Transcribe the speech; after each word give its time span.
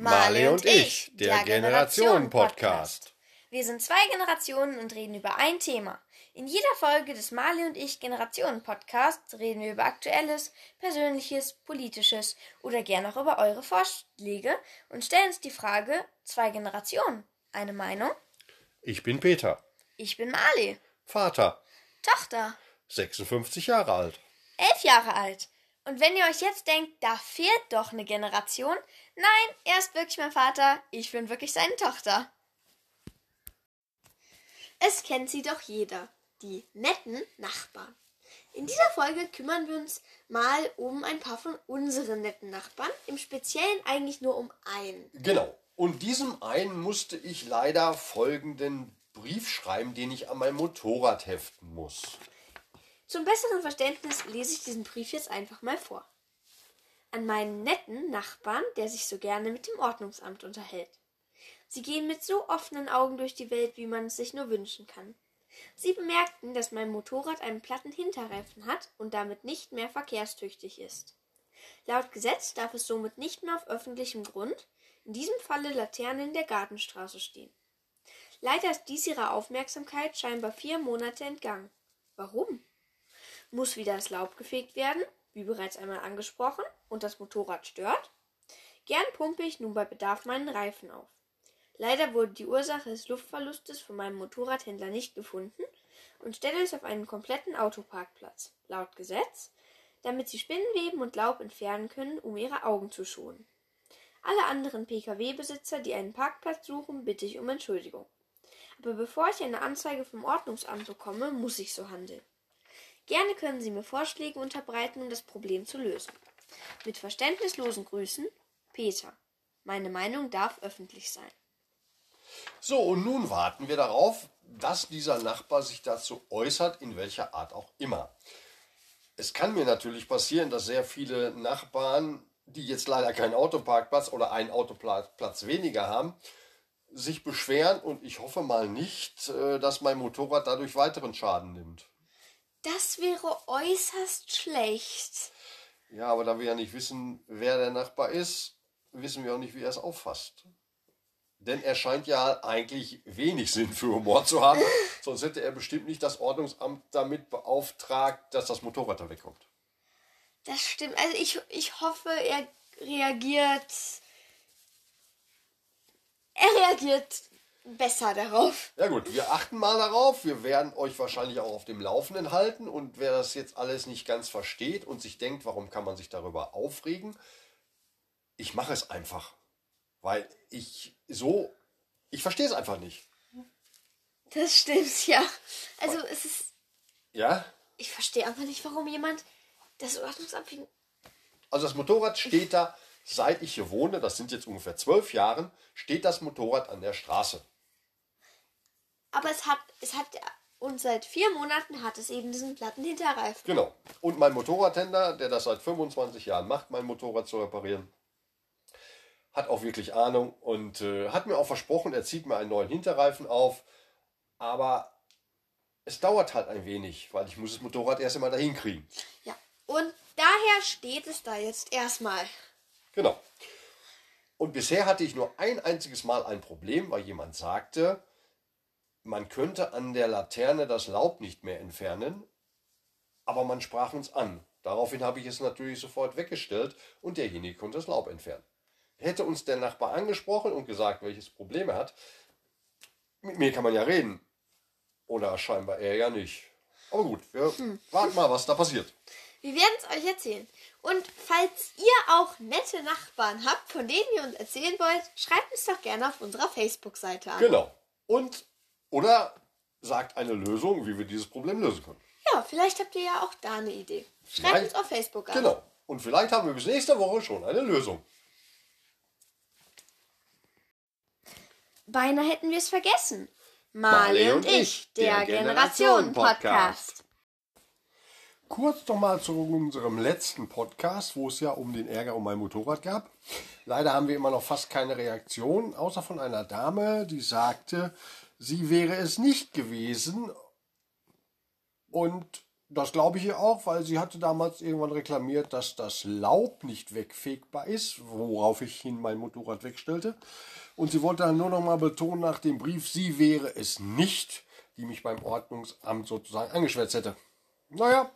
Marley 0.00 0.48
und 0.48 0.64
ich, 0.64 1.10
der 1.12 1.44
Generationen-Podcast. 1.44 3.12
Wir 3.50 3.62
sind 3.64 3.82
zwei 3.82 4.00
Generationen 4.10 4.78
und 4.78 4.94
reden 4.94 5.14
über 5.14 5.36
ein 5.36 5.58
Thema. 5.58 6.00
In 6.32 6.46
jeder 6.46 6.74
Folge 6.78 7.12
des 7.12 7.32
Marley 7.32 7.66
und 7.66 7.76
ich 7.76 8.00
Generationen-Podcasts 8.00 9.38
reden 9.38 9.60
wir 9.60 9.72
über 9.72 9.84
Aktuelles, 9.84 10.54
Persönliches, 10.78 11.52
Politisches 11.66 12.36
oder 12.62 12.82
gern 12.82 13.04
auch 13.04 13.18
über 13.18 13.38
eure 13.40 13.62
Vorschläge 13.62 14.54
und 14.88 15.04
stellen 15.04 15.26
uns 15.26 15.40
die 15.40 15.50
Frage: 15.50 15.92
Zwei 16.24 16.48
Generationen, 16.48 17.24
eine 17.52 17.74
Meinung? 17.74 18.10
Ich 18.80 19.02
bin 19.02 19.20
Peter. 19.20 19.62
Ich 19.98 20.16
bin 20.16 20.30
Marley. 20.30 20.78
Vater. 21.04 21.60
Tochter. 22.00 22.56
56 22.88 23.66
Jahre 23.66 23.92
alt. 23.92 24.20
Elf 24.56 24.82
Jahre 24.82 25.14
alt. 25.14 25.48
Und 25.84 26.00
wenn 26.00 26.16
ihr 26.16 26.24
euch 26.24 26.40
jetzt 26.40 26.66
denkt, 26.66 26.92
da 27.00 27.16
fehlt 27.16 27.64
doch 27.70 27.92
eine 27.92 28.04
Generation, 28.04 28.76
nein, 29.16 29.56
er 29.64 29.78
ist 29.78 29.94
wirklich 29.94 30.18
mein 30.18 30.32
Vater, 30.32 30.82
ich 30.90 31.10
bin 31.10 31.28
wirklich 31.28 31.52
seine 31.52 31.74
Tochter. 31.76 32.30
Es 34.78 35.02
kennt 35.02 35.30
sie 35.30 35.42
doch 35.42 35.60
jeder, 35.62 36.08
die 36.42 36.66
netten 36.74 37.20
Nachbarn. 37.38 37.94
In 38.52 38.66
dieser 38.66 38.90
Folge 38.94 39.26
kümmern 39.28 39.68
wir 39.68 39.76
uns 39.76 40.02
mal 40.28 40.70
um 40.76 41.04
ein 41.04 41.20
paar 41.20 41.38
von 41.38 41.56
unseren 41.66 42.22
netten 42.22 42.50
Nachbarn, 42.50 42.90
im 43.06 43.18
Speziellen 43.18 43.80
eigentlich 43.84 44.20
nur 44.20 44.36
um 44.36 44.52
einen. 44.64 45.10
Genau. 45.14 45.56
Und 45.76 46.02
diesem 46.02 46.42
einen 46.42 46.80
musste 46.80 47.16
ich 47.16 47.46
leider 47.46 47.94
folgenden 47.94 48.94
Brief 49.12 49.48
schreiben, 49.48 49.94
den 49.94 50.10
ich 50.10 50.28
an 50.28 50.38
mein 50.38 50.54
Motorrad 50.54 51.26
heften 51.26 51.74
muss. 51.74 52.18
Zum 53.10 53.24
besseren 53.24 53.60
Verständnis 53.60 54.24
lese 54.26 54.52
ich 54.52 54.62
diesen 54.62 54.84
Brief 54.84 55.10
jetzt 55.10 55.32
einfach 55.32 55.62
mal 55.62 55.76
vor. 55.76 56.08
An 57.10 57.26
meinen 57.26 57.64
netten 57.64 58.08
Nachbarn, 58.08 58.62
der 58.76 58.88
sich 58.88 59.06
so 59.06 59.18
gerne 59.18 59.50
mit 59.50 59.66
dem 59.66 59.80
Ordnungsamt 59.80 60.44
unterhält. 60.44 61.00
Sie 61.66 61.82
gehen 61.82 62.06
mit 62.06 62.22
so 62.22 62.48
offenen 62.48 62.88
Augen 62.88 63.16
durch 63.16 63.34
die 63.34 63.50
Welt, 63.50 63.76
wie 63.76 63.88
man 63.88 64.06
es 64.06 64.14
sich 64.14 64.32
nur 64.32 64.48
wünschen 64.48 64.86
kann. 64.86 65.16
Sie 65.74 65.92
bemerkten, 65.92 66.54
dass 66.54 66.70
mein 66.70 66.92
Motorrad 66.92 67.40
einen 67.40 67.60
platten 67.60 67.90
Hinterreifen 67.90 68.66
hat 68.66 68.92
und 68.96 69.12
damit 69.12 69.42
nicht 69.42 69.72
mehr 69.72 69.88
verkehrstüchtig 69.88 70.80
ist. 70.80 71.16
Laut 71.86 72.12
Gesetz 72.12 72.54
darf 72.54 72.74
es 72.74 72.86
somit 72.86 73.18
nicht 73.18 73.42
mehr 73.42 73.56
auf 73.56 73.66
öffentlichem 73.66 74.22
Grund, 74.22 74.68
in 75.04 75.14
diesem 75.14 75.34
Falle 75.40 75.72
Laternen 75.72 76.28
in 76.28 76.32
der 76.32 76.44
Gartenstraße 76.44 77.18
stehen. 77.18 77.52
Leider 78.40 78.70
ist 78.70 78.84
dies 78.84 79.08
ihrer 79.08 79.32
Aufmerksamkeit 79.32 80.16
scheinbar 80.16 80.52
vier 80.52 80.78
Monate 80.78 81.24
entgangen. 81.24 81.72
Warum? 82.14 82.64
Muss 83.52 83.76
wieder 83.76 83.94
das 83.96 84.10
Laub 84.10 84.36
gefegt 84.36 84.76
werden, 84.76 85.02
wie 85.32 85.44
bereits 85.44 85.76
einmal 85.76 86.00
angesprochen, 86.00 86.64
und 86.88 87.02
das 87.02 87.18
Motorrad 87.18 87.66
stört? 87.66 88.10
Gern 88.86 89.04
pumpe 89.14 89.42
ich 89.42 89.60
nun 89.60 89.74
bei 89.74 89.84
Bedarf 89.84 90.24
meinen 90.24 90.48
Reifen 90.48 90.90
auf. 90.90 91.08
Leider 91.78 92.12
wurde 92.12 92.32
die 92.32 92.46
Ursache 92.46 92.90
des 92.90 93.08
Luftverlustes 93.08 93.80
von 93.80 93.96
meinem 93.96 94.16
Motorradhändler 94.16 94.88
nicht 94.88 95.14
gefunden 95.14 95.62
und 96.18 96.36
stelle 96.36 96.62
es 96.62 96.74
auf 96.74 96.84
einen 96.84 97.06
kompletten 97.06 97.56
Autoparkplatz, 97.56 98.52
laut 98.68 98.94
Gesetz, 98.96 99.52
damit 100.02 100.28
sie 100.28 100.38
Spinnenweben 100.38 101.00
und 101.00 101.16
Laub 101.16 101.40
entfernen 101.40 101.88
können, 101.88 102.18
um 102.18 102.36
ihre 102.36 102.64
Augen 102.64 102.90
zu 102.90 103.04
schonen. 103.04 103.46
Alle 104.22 104.44
anderen 104.44 104.86
Pkw-Besitzer, 104.86 105.80
die 105.80 105.94
einen 105.94 106.12
Parkplatz 106.12 106.66
suchen, 106.66 107.04
bitte 107.04 107.26
ich 107.26 107.38
um 107.38 107.48
Entschuldigung. 107.48 108.06
Aber 108.78 108.94
bevor 108.94 109.28
ich 109.28 109.42
eine 109.42 109.62
Anzeige 109.62 110.04
vom 110.04 110.24
Ordnungsamt 110.24 110.86
bekomme, 110.86 111.32
muss 111.32 111.58
ich 111.58 111.74
so 111.74 111.88
handeln. 111.90 112.22
Gerne 113.10 113.34
können 113.34 113.60
Sie 113.60 113.72
mir 113.72 113.82
Vorschläge 113.82 114.38
unterbreiten, 114.38 115.02
um 115.02 115.10
das 115.10 115.22
Problem 115.22 115.66
zu 115.66 115.78
lösen. 115.78 116.12
Mit 116.84 116.96
verständnislosen 116.96 117.84
Grüßen, 117.84 118.28
Peter. 118.72 119.12
Meine 119.64 119.90
Meinung 119.90 120.30
darf 120.30 120.60
öffentlich 120.62 121.10
sein. 121.10 121.32
So, 122.60 122.78
und 122.78 123.04
nun 123.04 123.28
warten 123.28 123.66
wir 123.66 123.76
darauf, 123.76 124.28
dass 124.42 124.86
dieser 124.86 125.18
Nachbar 125.18 125.62
sich 125.62 125.82
dazu 125.82 126.24
äußert, 126.30 126.80
in 126.82 126.96
welcher 126.96 127.34
Art 127.34 127.52
auch 127.52 127.72
immer. 127.78 128.14
Es 129.16 129.32
kann 129.32 129.54
mir 129.54 129.64
natürlich 129.64 130.08
passieren, 130.08 130.48
dass 130.48 130.66
sehr 130.66 130.84
viele 130.84 131.32
Nachbarn, 131.32 132.24
die 132.46 132.64
jetzt 132.64 132.86
leider 132.86 133.12
keinen 133.12 133.34
Autoparkplatz 133.34 134.12
oder 134.12 134.30
einen 134.30 134.52
Autoplatz 134.52 135.46
weniger 135.46 135.88
haben, 135.88 136.14
sich 136.92 137.24
beschweren 137.24 137.80
und 137.80 138.04
ich 138.04 138.20
hoffe 138.20 138.42
mal 138.42 138.68
nicht, 138.68 139.30
äh, 139.30 139.58
dass 139.58 139.80
mein 139.80 139.98
Motorrad 139.98 140.46
dadurch 140.46 140.76
weiteren 140.76 141.12
Schaden 141.12 141.54
nimmt. 141.54 141.89
Das 142.62 142.98
wäre 142.98 143.48
äußerst 143.48 144.36
schlecht. 144.36 145.32
Ja, 145.90 146.08
aber 146.08 146.24
da 146.24 146.38
wir 146.38 146.46
ja 146.46 146.54
nicht 146.54 146.72
wissen, 146.72 147.24
wer 147.26 147.56
der 147.56 147.70
Nachbar 147.70 148.10
ist, 148.10 148.56
wissen 148.92 149.24
wir 149.24 149.34
auch 149.34 149.38
nicht, 149.38 149.54
wie 149.54 149.62
er 149.62 149.70
es 149.70 149.78
auffasst. 149.78 150.44
Denn 151.38 151.62
er 151.62 151.74
scheint 151.74 152.06
ja 152.06 152.44
eigentlich 152.44 153.00
wenig 153.06 153.50
Sinn 153.50 153.72
für 153.72 153.86
Humor 153.86 154.26
zu 154.26 154.42
haben, 154.42 154.60
sonst 155.02 155.22
hätte 155.22 155.40
er 155.40 155.52
bestimmt 155.52 155.86
nicht 155.86 156.02
das 156.02 156.20
Ordnungsamt 156.20 156.82
damit 156.90 157.30
beauftragt, 157.30 158.34
dass 158.34 158.46
das 158.46 158.60
Motorrad 158.62 159.00
da 159.00 159.08
wegkommt. 159.08 159.48
Das 160.44 160.60
stimmt. 160.60 160.98
Also 160.98 161.16
ich, 161.16 161.40
ich 161.48 161.80
hoffe, 161.80 162.10
er 162.10 162.46
reagiert. 162.80 163.74
Er 166.34 166.60
reagiert 166.60 167.29
besser 167.64 168.14
darauf. 168.14 168.72
Ja 168.76 168.88
gut, 168.88 169.12
wir 169.12 169.30
achten 169.32 169.58
mal 169.58 169.78
darauf. 169.78 170.24
Wir 170.24 170.42
werden 170.42 170.72
euch 170.74 170.98
wahrscheinlich 170.98 171.40
auch 171.40 171.52
auf 171.52 171.64
dem 171.64 171.80
Laufenden 171.80 172.32
halten. 172.32 172.68
Und 172.68 172.98
wer 172.98 173.12
das 173.12 173.34
jetzt 173.34 173.56
alles 173.56 173.86
nicht 173.86 174.06
ganz 174.06 174.28
versteht 174.28 174.84
und 174.84 175.00
sich 175.02 175.18
denkt, 175.18 175.44
warum 175.44 175.70
kann 175.70 175.84
man 175.84 175.96
sich 175.96 176.08
darüber 176.08 176.54
aufregen, 176.54 177.16
ich 178.36 178.54
mache 178.54 178.72
es 178.72 178.90
einfach. 178.90 179.34
Weil 180.00 180.28
ich 180.48 180.96
so, 181.08 181.54
ich 182.10 182.22
verstehe 182.22 182.46
es 182.46 182.52
einfach 182.52 182.78
nicht. 182.78 183.06
Das 184.30 184.56
stimmt, 184.56 185.06
ja. 185.06 185.22
Also 185.78 185.98
es 186.06 186.24
ist. 186.24 186.44
Ja? 187.12 187.44
Ich 187.76 187.90
verstehe 187.90 188.26
einfach 188.26 188.44
nicht, 188.44 188.64
warum 188.64 188.86
jemand 188.86 189.24
das 189.78 189.98
Ordnungsamt. 189.98 190.48
Also 191.50 191.66
das 191.66 191.74
Motorrad 191.74 192.18
steht 192.18 192.52
da, 192.52 192.76
seit 193.10 193.42
ich 193.42 193.54
hier 193.54 193.70
wohne, 193.70 194.00
das 194.00 194.16
sind 194.16 194.30
jetzt 194.30 194.46
ungefähr 194.46 194.76
zwölf 194.76 195.12
Jahre, 195.12 195.50
steht 195.74 196.04
das 196.04 196.20
Motorrad 196.20 196.68
an 196.68 196.80
der 196.80 196.92
Straße. 196.92 197.42
Aber 199.10 199.30
es 199.30 199.46
hat, 199.46 199.58
es 199.80 199.94
hat, 199.94 200.06
und 200.60 200.80
seit 200.80 201.04
vier 201.04 201.28
Monaten 201.30 201.82
hat 201.82 201.98
es 201.98 202.10
eben 202.10 202.30
diesen 202.30 202.54
platten 202.54 202.84
Hinterreifen. 202.84 203.42
Genau. 203.44 203.74
Und 204.00 204.18
mein 204.18 204.32
Motorradhändler, 204.32 205.16
der 205.16 205.28
das 205.28 205.44
seit 205.44 205.60
25 205.60 206.26
Jahren 206.26 206.46
macht, 206.46 206.70
mein 206.70 206.84
Motorrad 206.84 207.26
zu 207.26 207.40
reparieren, 207.40 207.92
hat 209.32 209.48
auch 209.48 209.62
wirklich 209.62 209.94
Ahnung 209.94 210.34
und 210.40 210.80
äh, 210.80 211.08
hat 211.08 211.26
mir 211.26 211.36
auch 211.36 211.46
versprochen, 211.46 211.92
er 211.92 212.04
zieht 212.04 212.26
mir 212.26 212.36
einen 212.36 212.50
neuen 212.50 212.68
Hinterreifen 212.68 213.26
auf. 213.26 213.64
Aber 214.38 214.92
es 215.84 215.98
dauert 215.98 216.34
halt 216.34 216.48
ein 216.48 216.64
wenig, 216.64 217.12
weil 217.12 217.26
ich 217.26 217.36
muss 217.36 217.54
das 217.54 217.62
Motorrad 217.62 218.00
erst 218.00 218.16
einmal 218.16 218.30
dahin 218.30 218.54
kriegen. 218.54 218.86
Ja. 219.24 219.34
Und 219.66 219.92
daher 220.16 220.62
steht 220.62 221.06
es 221.06 221.22
da 221.22 221.36
jetzt 221.36 221.72
erstmal. 221.72 222.24
Genau. 222.92 223.18
Und 224.36 224.52
bisher 224.52 224.86
hatte 224.86 225.04
ich 225.04 225.14
nur 225.14 225.32
ein 225.38 225.60
einziges 225.60 226.04
Mal 226.04 226.24
ein 226.24 226.40
Problem, 226.40 226.90
weil 226.90 227.02
jemand 227.02 227.36
sagte, 227.36 228.02
man 229.02 229.28
könnte 229.28 229.72
an 229.72 229.92
der 229.92 230.08
Laterne 230.08 230.66
das 230.66 230.86
Laub 230.86 231.20
nicht 231.20 231.44
mehr 231.44 231.60
entfernen, 231.60 232.24
aber 233.24 233.44
man 233.44 233.60
sprach 233.60 233.92
uns 233.92 234.12
an. 234.12 234.44
Daraufhin 234.62 235.02
habe 235.02 235.20
ich 235.20 235.26
es 235.26 235.40
natürlich 235.40 235.80
sofort 235.80 236.16
weggestellt 236.16 236.76
und 237.00 237.16
derjenige 237.16 237.56
konnte 237.56 237.78
das 237.78 237.86
Laub 237.86 238.08
entfernen. 238.08 238.44
Hätte 238.96 239.24
uns 239.24 239.44
der 239.44 239.56
Nachbar 239.56 239.94
angesprochen 239.94 240.52
und 240.52 240.66
gesagt, 240.66 241.02
welches 241.02 241.30
Problem 241.30 241.70
er 241.70 241.76
hat, 241.76 241.94
mit 243.22 243.38
mir 243.38 243.52
kann 243.52 243.64
man 243.64 243.74
ja 243.74 243.82
reden. 243.82 244.20
Oder 245.06 245.36
scheinbar 245.38 245.78
er 245.78 245.96
ja 245.96 246.10
nicht. 246.10 246.44
Aber 246.90 247.04
gut, 247.04 247.20
wir 247.32 247.50
hm. 247.56 247.80
warten 247.90 248.14
mal, 248.14 248.30
was 248.30 248.46
da 248.46 248.54
passiert. 248.54 248.92
Wir 249.42 249.54
werden 249.54 249.74
es 249.78 249.96
euch 249.96 250.06
erzählen. 250.06 250.46
Und 250.82 251.02
falls 251.26 251.72
ihr 251.76 252.14
auch 252.14 252.38
nette 252.38 252.82
Nachbarn 252.82 253.44
habt, 253.44 253.72
von 253.72 253.88
denen 253.88 254.04
ihr 254.16 254.22
uns 254.22 254.34
erzählen 254.34 254.78
wollt, 254.78 255.02
schreibt 255.16 255.50
uns 255.50 255.64
doch 255.64 255.80
gerne 255.80 256.08
auf 256.08 256.20
unserer 256.20 256.48
Facebook-Seite 256.48 257.32
an. 257.32 257.38
Genau. 257.38 257.74
Und 258.06 258.44
oder 258.90 259.34
sagt 259.80 260.16
eine 260.16 260.34
Lösung, 260.34 260.86
wie 260.86 260.98
wir 260.98 261.06
dieses 261.06 261.26
Problem 261.26 261.60
lösen 261.60 261.82
können. 261.82 262.00
Ja, 262.32 262.42
vielleicht 262.42 262.78
habt 262.80 262.94
ihr 262.94 263.04
ja 263.04 263.22
auch 263.22 263.32
da 263.40 263.54
eine 263.54 263.72
Idee. 263.72 264.04
Schreibt 264.28 264.48
vielleicht, 264.48 264.74
uns 264.74 264.74
auf 264.74 264.88
Facebook 264.88 265.28
an. 265.30 265.34
Genau. 265.36 265.62
Und 265.86 266.00
vielleicht 266.00 266.32
haben 266.32 266.46
wir 266.46 266.54
bis 266.54 266.66
nächste 266.66 266.98
Woche 266.98 267.22
schon 267.22 267.44
eine 267.44 267.60
Lösung. 267.60 268.04
Beinahe 271.86 272.28
hätten 272.28 272.50
wir 272.50 272.58
es 272.58 272.68
vergessen. 272.68 273.28
Marley 273.72 274.32
und 274.32 274.46
ich, 274.46 274.92
der, 274.94 275.24
der 275.24 275.38
Generationen-Podcast. 275.38 277.04
Kurz 278.50 278.84
nochmal 278.88 279.20
zu 279.20 279.40
unserem 279.40 280.00
letzten 280.00 280.48
Podcast, 280.48 281.14
wo 281.14 281.28
es 281.28 281.38
ja 281.38 281.52
um 281.52 281.72
den 281.72 281.86
Ärger 281.86 282.16
um 282.16 282.24
mein 282.24 282.36
Motorrad 282.38 282.82
gab. 282.82 283.08
Leider 283.64 283.92
haben 283.92 284.08
wir 284.08 284.16
immer 284.16 284.32
noch 284.32 284.42
fast 284.42 284.70
keine 284.70 284.96
Reaktion, 284.96 285.72
außer 285.72 286.02
von 286.02 286.18
einer 286.18 286.42
Dame, 286.42 287.06
die 287.06 287.20
sagte, 287.20 287.94
sie 288.38 288.68
wäre 288.68 288.96
es 288.96 289.18
nicht 289.18 289.52
gewesen 289.52 290.32
und 291.92 292.26
Das 292.72 292.92
glaube 292.92 293.18
ich 293.18 293.24
ihr 293.24 293.38
auch, 293.40 293.66
weil 293.66 293.82
sie 293.82 293.98
hatte 293.98 294.20
damals 294.20 294.60
irgendwann 294.62 294.92
reklamiert, 294.92 295.52
dass 295.52 295.74
das 295.74 296.04
Laub 296.04 296.62
nicht 296.62 296.94
wegfegbar 296.94 297.66
ist, 297.66 298.00
worauf 298.08 298.62
ich 298.62 298.80
hin 298.80 299.00
mein 299.00 299.18
Motorrad 299.18 299.64
wegstellte. 299.64 300.16
Und 300.76 300.92
sie 300.92 301.02
wollte 301.02 301.24
dann 301.24 301.36
nur 301.36 301.50
noch 301.50 301.60
mal 301.60 301.78
betonen 301.78 302.20
nach 302.20 302.38
dem 302.38 302.58
Brief, 302.58 302.88
sie 302.88 303.18
wäre 303.18 303.56
es 303.56 303.80
nicht, 303.80 304.44
die 304.76 304.84
mich 304.84 305.02
beim 305.02 305.20
Ordnungsamt 305.24 306.06
sozusagen 306.06 306.52
angeschwärzt 306.52 306.94
hätte. 306.94 307.16
Naja, 307.70 308.08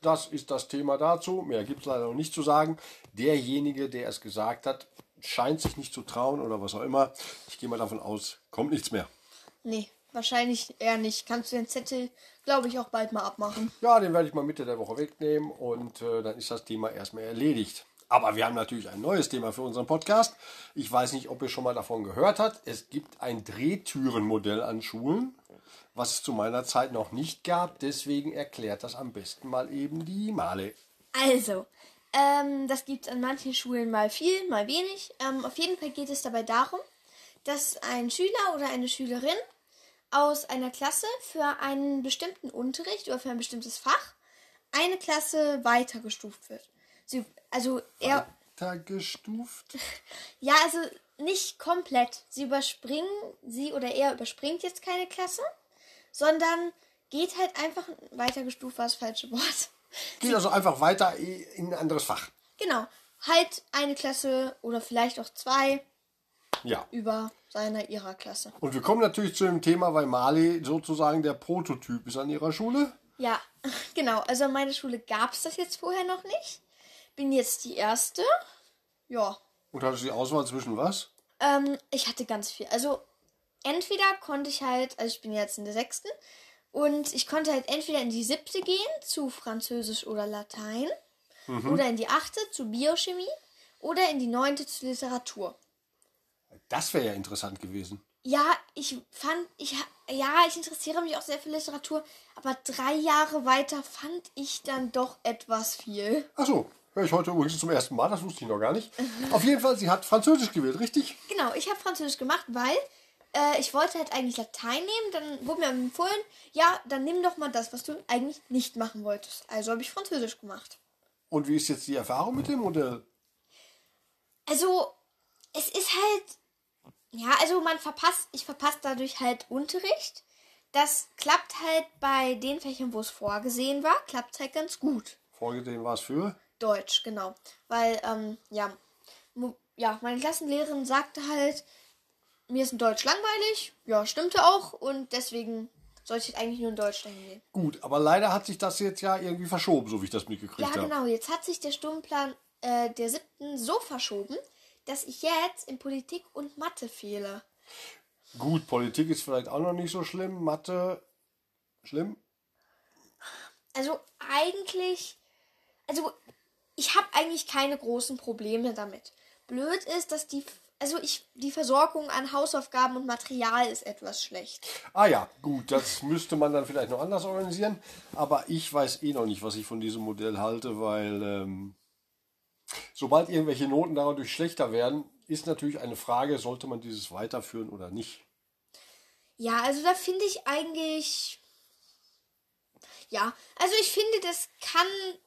das 0.00 0.26
ist 0.26 0.50
das 0.50 0.68
Thema 0.68 0.96
dazu. 0.96 1.42
Mehr 1.42 1.64
gibt 1.64 1.80
es 1.80 1.86
leider 1.86 2.06
noch 2.06 2.14
nicht 2.14 2.34
zu 2.34 2.42
sagen. 2.42 2.76
Derjenige, 3.12 3.88
der 3.88 4.08
es 4.08 4.20
gesagt 4.20 4.66
hat, 4.66 4.86
scheint 5.20 5.60
sich 5.60 5.76
nicht 5.76 5.92
zu 5.92 6.02
trauen 6.02 6.40
oder 6.40 6.60
was 6.60 6.74
auch 6.74 6.82
immer. 6.82 7.12
Ich 7.48 7.58
gehe 7.58 7.68
mal 7.68 7.78
davon 7.78 8.00
aus, 8.00 8.38
kommt 8.50 8.70
nichts 8.70 8.90
mehr. 8.92 9.08
Nee, 9.64 9.88
wahrscheinlich 10.12 10.74
eher 10.78 10.98
nicht. 10.98 11.26
Kannst 11.26 11.52
du 11.52 11.56
den 11.56 11.66
Zettel, 11.66 12.10
glaube 12.44 12.68
ich, 12.68 12.78
auch 12.78 12.88
bald 12.88 13.12
mal 13.12 13.22
abmachen. 13.22 13.72
Ja, 13.80 13.98
den 14.00 14.12
werde 14.12 14.28
ich 14.28 14.34
mal 14.34 14.44
Mitte 14.44 14.64
der 14.64 14.78
Woche 14.78 14.96
wegnehmen 14.96 15.50
und 15.50 16.00
äh, 16.02 16.22
dann 16.22 16.38
ist 16.38 16.50
das 16.50 16.64
Thema 16.64 16.90
erstmal 16.90 17.24
erledigt. 17.24 17.84
Aber 18.08 18.36
wir 18.36 18.46
haben 18.46 18.54
natürlich 18.54 18.88
ein 18.88 19.00
neues 19.00 19.28
Thema 19.28 19.52
für 19.52 19.62
unseren 19.62 19.86
Podcast. 19.86 20.34
Ich 20.74 20.90
weiß 20.90 21.12
nicht, 21.12 21.28
ob 21.28 21.42
ihr 21.42 21.48
schon 21.48 21.64
mal 21.64 21.74
davon 21.74 22.04
gehört 22.04 22.38
habt. 22.38 22.60
Es 22.64 22.88
gibt 22.88 23.20
ein 23.20 23.44
Drehtürenmodell 23.44 24.62
an 24.62 24.80
Schulen, 24.80 25.34
was 25.94 26.16
es 26.16 26.22
zu 26.22 26.32
meiner 26.32 26.64
Zeit 26.64 26.92
noch 26.92 27.12
nicht 27.12 27.44
gab. 27.44 27.78
Deswegen 27.80 28.32
erklärt 28.32 28.82
das 28.82 28.94
am 28.94 29.12
besten 29.12 29.48
mal 29.48 29.70
eben 29.72 30.06
die 30.06 30.32
Male. 30.32 30.74
Also, 31.12 31.66
ähm, 32.12 32.66
das 32.66 32.86
gibt 32.86 33.06
es 33.06 33.12
an 33.12 33.20
manchen 33.20 33.52
Schulen 33.52 33.90
mal 33.90 34.08
viel, 34.08 34.48
mal 34.48 34.66
wenig. 34.66 35.10
Ähm, 35.20 35.44
auf 35.44 35.58
jeden 35.58 35.76
Fall 35.76 35.90
geht 35.90 36.08
es 36.08 36.22
dabei 36.22 36.42
darum, 36.42 36.80
dass 37.44 37.76
ein 37.78 38.10
Schüler 38.10 38.54
oder 38.54 38.70
eine 38.70 38.88
Schülerin 38.88 39.36
aus 40.10 40.46
einer 40.46 40.70
Klasse 40.70 41.06
für 41.20 41.60
einen 41.60 42.02
bestimmten 42.02 42.48
Unterricht 42.48 43.08
oder 43.08 43.18
für 43.18 43.30
ein 43.30 43.38
bestimmtes 43.38 43.76
Fach 43.76 44.14
eine 44.72 44.96
Klasse 44.96 45.60
weitergestuft 45.64 46.48
wird. 46.48 46.66
Sie, 47.08 47.24
also 47.50 47.80
er, 48.00 48.26
Weitergestuft? 48.58 49.78
ja, 50.40 50.54
also 50.64 50.78
nicht 51.16 51.58
komplett. 51.58 52.22
Sie 52.28 52.44
überspringen, 52.44 53.08
sie 53.46 53.72
oder 53.72 53.88
er 53.94 54.12
überspringt 54.12 54.62
jetzt 54.62 54.82
keine 54.82 55.06
Klasse, 55.06 55.40
sondern 56.12 56.72
geht 57.08 57.38
halt 57.38 57.58
einfach 57.58 57.84
weitergestuft, 58.10 58.76
war 58.76 58.84
das 58.84 58.94
falsche 58.94 59.30
Wort. 59.30 59.70
Geht 60.20 60.34
also 60.34 60.50
einfach 60.50 60.80
weiter 60.80 61.16
in 61.16 61.68
ein 61.68 61.74
anderes 61.74 62.04
Fach. 62.04 62.28
Genau, 62.58 62.86
halt 63.22 63.62
eine 63.72 63.94
Klasse 63.94 64.54
oder 64.60 64.82
vielleicht 64.82 65.18
auch 65.18 65.30
zwei 65.32 65.82
Ja. 66.62 66.86
über 66.90 67.32
seiner 67.48 67.88
ihrer 67.88 68.12
Klasse. 68.12 68.52
Und 68.60 68.74
wir 68.74 68.82
kommen 68.82 69.00
natürlich 69.00 69.34
zu 69.34 69.44
dem 69.44 69.62
Thema, 69.62 69.94
weil 69.94 70.04
Mali 70.04 70.62
sozusagen 70.62 71.22
der 71.22 71.32
Prototyp 71.32 72.06
ist 72.06 72.18
an 72.18 72.28
ihrer 72.28 72.52
Schule. 72.52 72.92
Ja, 73.16 73.40
genau. 73.94 74.20
Also 74.28 74.44
an 74.44 74.52
meiner 74.52 74.74
Schule 74.74 74.98
gab 74.98 75.32
es 75.32 75.42
das 75.44 75.56
jetzt 75.56 75.76
vorher 75.76 76.04
noch 76.04 76.22
nicht. 76.24 76.60
Bin 77.18 77.32
jetzt 77.32 77.64
die 77.64 77.74
erste. 77.74 78.22
Ja. 79.08 79.36
Und 79.72 79.82
hattest 79.82 80.04
du 80.04 80.06
die 80.06 80.12
Auswahl 80.12 80.46
zwischen 80.46 80.76
was? 80.76 81.08
Ähm, 81.40 81.76
ich 81.90 82.06
hatte 82.06 82.24
ganz 82.24 82.48
viel. 82.48 82.68
Also 82.68 83.02
entweder 83.64 84.04
konnte 84.20 84.48
ich 84.48 84.62
halt, 84.62 84.96
also 85.00 85.12
ich 85.12 85.20
bin 85.20 85.32
jetzt 85.32 85.58
in 85.58 85.64
der 85.64 85.74
sechsten, 85.74 86.08
und 86.70 87.12
ich 87.12 87.26
konnte 87.26 87.50
halt 87.50 87.68
entweder 87.68 88.00
in 88.00 88.10
die 88.10 88.22
siebte 88.22 88.60
gehen 88.60 88.78
zu 89.02 89.30
Französisch 89.30 90.06
oder 90.06 90.28
Latein, 90.28 90.86
oder 91.48 91.88
in 91.88 91.96
die 91.96 92.06
achte 92.06 92.38
zu 92.52 92.66
Biochemie, 92.66 93.26
oder 93.80 94.08
in 94.10 94.20
die 94.20 94.28
neunte 94.28 94.64
zu 94.64 94.86
Literatur. 94.86 95.58
Das 96.68 96.94
wäre 96.94 97.06
ja 97.06 97.12
interessant 97.14 97.58
gewesen. 97.58 98.00
Ja, 98.22 98.44
ich 98.74 98.96
fand, 99.10 99.48
ich, 99.56 99.74
ja, 100.08 100.44
ich 100.46 100.56
interessiere 100.56 101.02
mich 101.02 101.16
auch 101.16 101.22
sehr 101.22 101.40
für 101.40 101.48
Literatur, 101.48 102.04
aber 102.36 102.56
drei 102.62 102.94
Jahre 102.94 103.44
weiter 103.44 103.82
fand 103.82 104.30
ich 104.36 104.62
dann 104.62 104.92
doch 104.92 105.16
etwas 105.24 105.74
viel. 105.74 106.28
Achso, 106.36 106.70
höre 106.98 107.04
ich 107.04 107.12
heute 107.12 107.30
übrigens 107.30 107.58
zum 107.58 107.70
ersten 107.70 107.94
Mal, 107.94 108.08
das 108.08 108.22
wusste 108.22 108.42
ich 108.42 108.48
noch 108.48 108.58
gar 108.58 108.72
nicht. 108.72 108.90
Auf 109.30 109.44
jeden 109.44 109.60
Fall, 109.60 109.76
sie 109.76 109.88
hat 109.88 110.04
Französisch 110.04 110.52
gewählt, 110.52 110.80
richtig? 110.80 111.16
Genau, 111.28 111.54
ich 111.54 111.68
habe 111.68 111.78
Französisch 111.78 112.18
gemacht, 112.18 112.44
weil 112.48 112.76
äh, 113.34 113.60
ich 113.60 113.72
wollte 113.72 113.98
halt 113.98 114.12
eigentlich 114.12 114.36
Latein 114.36 114.80
nehmen. 114.80 115.12
Dann 115.12 115.46
wurde 115.46 115.60
mir 115.60 115.68
empfohlen, 115.68 116.20
ja, 116.52 116.80
dann 116.88 117.04
nimm 117.04 117.22
doch 117.22 117.36
mal 117.36 117.50
das, 117.50 117.72
was 117.72 117.84
du 117.84 117.96
eigentlich 118.08 118.40
nicht 118.48 118.76
machen 118.76 119.04
wolltest. 119.04 119.44
Also 119.48 119.70
habe 119.70 119.80
ich 119.80 119.90
Französisch 119.90 120.40
gemacht. 120.40 120.78
Und 121.28 121.46
wie 121.46 121.56
ist 121.56 121.68
jetzt 121.68 121.86
die 121.86 121.96
Erfahrung 121.96 122.34
mit 122.34 122.48
dem 122.48 122.58
Modell? 122.58 123.06
Also, 124.46 124.88
es 125.52 125.68
ist 125.68 125.90
halt, 125.92 126.24
ja, 127.12 127.30
also 127.40 127.60
man 127.60 127.78
verpasst, 127.78 128.28
ich 128.32 128.44
verpasse 128.44 128.78
dadurch 128.82 129.20
halt 129.20 129.46
Unterricht. 129.50 130.24
Das 130.72 131.08
klappt 131.16 131.54
halt 131.62 131.86
bei 132.00 132.34
den 132.34 132.60
Fächern, 132.60 132.92
wo 132.92 133.00
es 133.00 133.10
vorgesehen 133.10 133.82
war, 133.82 133.94
klappt 134.06 134.40
halt 134.40 134.52
ganz 134.52 134.78
gut. 134.78 135.18
Vorgesehen 135.30 135.84
war 135.84 135.94
es 135.94 136.00
für? 136.00 136.34
Deutsch, 136.58 137.02
genau. 137.02 137.34
Weil, 137.68 138.00
ähm, 138.04 138.38
ja, 138.50 138.76
ja, 139.76 139.98
meine 140.02 140.20
Klassenlehrerin 140.20 140.84
sagte 140.84 141.20
halt, 141.28 141.64
mir 142.48 142.64
ist 142.64 142.72
in 142.72 142.78
Deutsch 142.78 143.04
langweilig. 143.04 143.72
Ja, 143.84 144.06
stimmte 144.06 144.44
auch. 144.44 144.72
Und 144.72 145.12
deswegen 145.12 145.68
sollte 146.04 146.30
ich 146.30 146.36
eigentlich 146.38 146.60
nur 146.60 146.70
in 146.70 146.76
Deutsch 146.76 147.02
dahin 147.04 147.22
gehen. 147.26 147.42
Gut, 147.52 147.82
aber 147.82 147.98
leider 148.00 148.32
hat 148.32 148.46
sich 148.46 148.58
das 148.58 148.78
jetzt 148.80 149.02
ja 149.02 149.18
irgendwie 149.18 149.46
verschoben, 149.46 149.88
so 149.88 150.00
wie 150.00 150.06
ich 150.06 150.10
das 150.10 150.28
mitgekriegt 150.28 150.60
Ja, 150.60 150.70
habe. 150.70 150.88
genau. 150.88 151.04
Jetzt 151.04 151.28
hat 151.28 151.44
sich 151.44 151.60
der 151.60 151.70
Stundenplan 151.72 152.34
äh, 152.62 152.90
der 152.90 153.10
siebten 153.10 153.58
so 153.58 153.78
verschoben, 153.80 154.36
dass 154.86 155.04
ich 155.04 155.22
jetzt 155.22 155.68
in 155.68 155.78
Politik 155.78 156.24
und 156.32 156.56
Mathe 156.58 156.88
fehle. 156.88 157.42
Gut, 158.38 158.66
Politik 158.66 159.10
ist 159.10 159.22
vielleicht 159.22 159.48
auch 159.48 159.60
noch 159.60 159.72
nicht 159.74 159.92
so 159.92 160.02
schlimm. 160.02 160.42
Mathe, 160.42 161.02
schlimm? 161.84 162.16
Also 163.74 164.00
eigentlich, 164.18 165.18
also 165.86 166.12
ich 166.78 166.94
habe 166.94 167.06
eigentlich 167.12 167.48
keine 167.48 167.76
großen 167.76 168.16
Probleme 168.16 168.72
damit. 168.72 169.12
Blöd 169.48 169.82
ist, 169.98 170.12
dass 170.12 170.28
die, 170.28 170.44
also 170.78 170.96
ich, 171.02 171.26
die 171.34 171.50
Versorgung 171.50 172.08
an 172.10 172.32
Hausaufgaben 172.32 172.96
und 172.96 173.06
Material 173.06 173.66
ist 173.66 173.84
etwas 173.84 174.22
schlecht. 174.22 174.64
Ah 174.92 175.06
ja, 175.06 175.28
gut, 175.42 175.72
das 175.72 176.04
müsste 176.04 176.36
man 176.36 176.52
dann 176.52 176.66
vielleicht 176.66 176.90
noch 176.90 177.00
anders 177.00 177.24
organisieren. 177.24 177.82
Aber 178.14 178.44
ich 178.46 178.72
weiß 178.72 179.02
eh 179.02 179.12
noch 179.12 179.26
nicht, 179.26 179.42
was 179.42 179.56
ich 179.56 179.66
von 179.66 179.80
diesem 179.80 180.02
Modell 180.02 180.38
halte, 180.38 180.80
weil 180.80 181.20
ähm, 181.20 181.74
sobald 182.94 183.28
irgendwelche 183.28 183.66
Noten 183.66 183.96
dadurch 183.96 184.32
schlechter 184.32 184.70
werden, 184.70 185.04
ist 185.26 185.46
natürlich 185.46 185.80
eine 185.80 185.96
Frage, 185.96 186.38
sollte 186.38 186.68
man 186.68 186.80
dieses 186.80 187.10
weiterführen 187.10 187.70
oder 187.70 187.90
nicht. 187.90 188.20
Ja, 189.36 189.62
also 189.62 189.82
da 189.82 189.94
finde 189.94 190.24
ich 190.24 190.46
eigentlich. 190.46 191.37
Ja, 193.10 193.32
also 193.56 193.74
ich 193.80 193.90
finde, 193.90 194.20
das 194.22 194.48
kann 194.60 194.86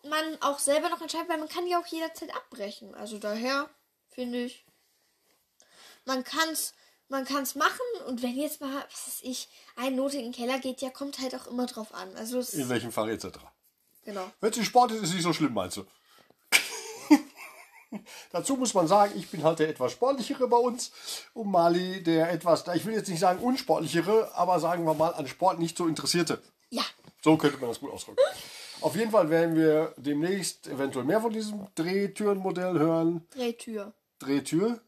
man 0.09 0.41
auch 0.41 0.59
selber 0.59 0.89
noch 0.89 1.01
entscheiden, 1.01 1.27
weil 1.29 1.39
man 1.39 1.49
kann 1.49 1.65
ja 1.65 1.79
auch 1.79 1.85
jederzeit 1.87 2.33
abbrechen. 2.35 2.93
Also 2.93 3.17
daher 3.17 3.69
finde 4.09 4.43
ich, 4.43 4.65
man 6.05 6.23
kann's, 6.23 6.75
man 7.09 7.25
kann's 7.25 7.55
machen 7.55 7.79
und 8.07 8.21
wenn 8.21 8.35
jetzt 8.35 8.61
mal, 8.61 8.85
was 8.91 9.07
weiß 9.07 9.19
ich, 9.23 9.49
eine 9.75 9.95
Note 9.95 10.17
in 10.17 10.25
den 10.25 10.31
Keller 10.31 10.59
geht, 10.59 10.81
ja, 10.81 10.91
kommt 10.91 11.19
halt 11.19 11.33
auch 11.33 11.47
immer 11.47 11.65
drauf 11.65 11.93
an. 11.93 12.15
Also 12.15 12.37
es, 12.37 12.53
In 12.53 12.69
welchem 12.69 12.91
Fach 12.91 13.07
etc. 13.07 13.39
genau. 14.03 14.29
Wenn 14.39 14.51
es 14.51 14.65
Sport 14.65 14.91
ist, 14.91 14.97
ist 14.97 15.09
es 15.09 15.15
nicht 15.15 15.23
so 15.23 15.33
schlimm, 15.33 15.53
meinst 15.53 15.77
du? 15.77 15.85
Dazu 18.31 18.57
muss 18.57 18.75
man 18.75 18.87
sagen, 18.87 19.13
ich 19.17 19.27
bin 19.27 19.43
halt 19.43 19.57
der 19.57 19.69
etwas 19.69 19.93
sportlichere 19.93 20.47
bei 20.47 20.57
uns 20.57 20.91
und 21.33 21.49
Mali 21.49 22.03
der 22.03 22.31
etwas, 22.31 22.63
ich 22.75 22.85
will 22.85 22.93
jetzt 22.93 23.09
nicht 23.09 23.19
sagen 23.19 23.39
unsportlichere, 23.39 24.35
aber 24.35 24.59
sagen 24.59 24.85
wir 24.85 24.93
mal 24.93 25.15
an 25.15 25.27
Sport 25.27 25.57
nicht 25.57 25.75
so 25.75 25.87
interessierte. 25.87 26.41
So 27.23 27.37
könnte 27.37 27.57
man 27.59 27.69
das 27.69 27.79
gut 27.79 27.91
ausdrücken. 27.91 28.19
Auf 28.81 28.95
jeden 28.95 29.11
Fall 29.11 29.29
werden 29.29 29.55
wir 29.55 29.93
demnächst 29.97 30.67
eventuell 30.67 31.05
mehr 31.05 31.21
von 31.21 31.31
diesem 31.31 31.67
Drehtürenmodell 31.75 32.79
hören. 32.79 33.27
Drehtür. 33.29 33.93
Drehtür? 34.19 34.81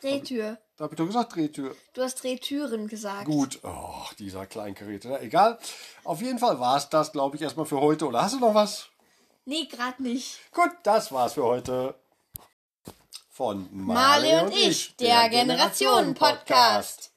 Drehtür. 0.00 0.58
Da 0.76 0.84
habe 0.84 0.94
ich 0.94 0.98
doch 0.98 1.06
gesagt 1.06 1.36
Drehtür. 1.36 1.74
Du 1.94 2.02
hast 2.02 2.22
Drehtüren 2.22 2.88
gesagt. 2.88 3.24
Gut, 3.24 3.60
oh, 3.62 4.04
dieser 4.18 4.46
Kleingeräte. 4.46 5.08
Na, 5.08 5.20
egal. 5.22 5.58
Auf 6.04 6.20
jeden 6.20 6.38
Fall 6.38 6.58
war 6.60 6.76
es 6.76 6.88
das, 6.88 7.12
glaube 7.12 7.36
ich, 7.36 7.42
erstmal 7.42 7.66
für 7.66 7.80
heute. 7.80 8.06
Oder 8.06 8.22
hast 8.22 8.34
du 8.34 8.40
noch 8.40 8.54
was? 8.54 8.88
Nee, 9.44 9.66
gerade 9.66 10.02
nicht. 10.02 10.40
Gut, 10.52 10.70
das 10.82 11.12
war's 11.12 11.34
für 11.34 11.44
heute. 11.44 11.94
Von 13.30 13.68
Marley 13.70 14.42
und 14.42 14.52
ich, 14.54 14.96
der 14.96 15.28
Generationen-Podcast. 15.28 17.12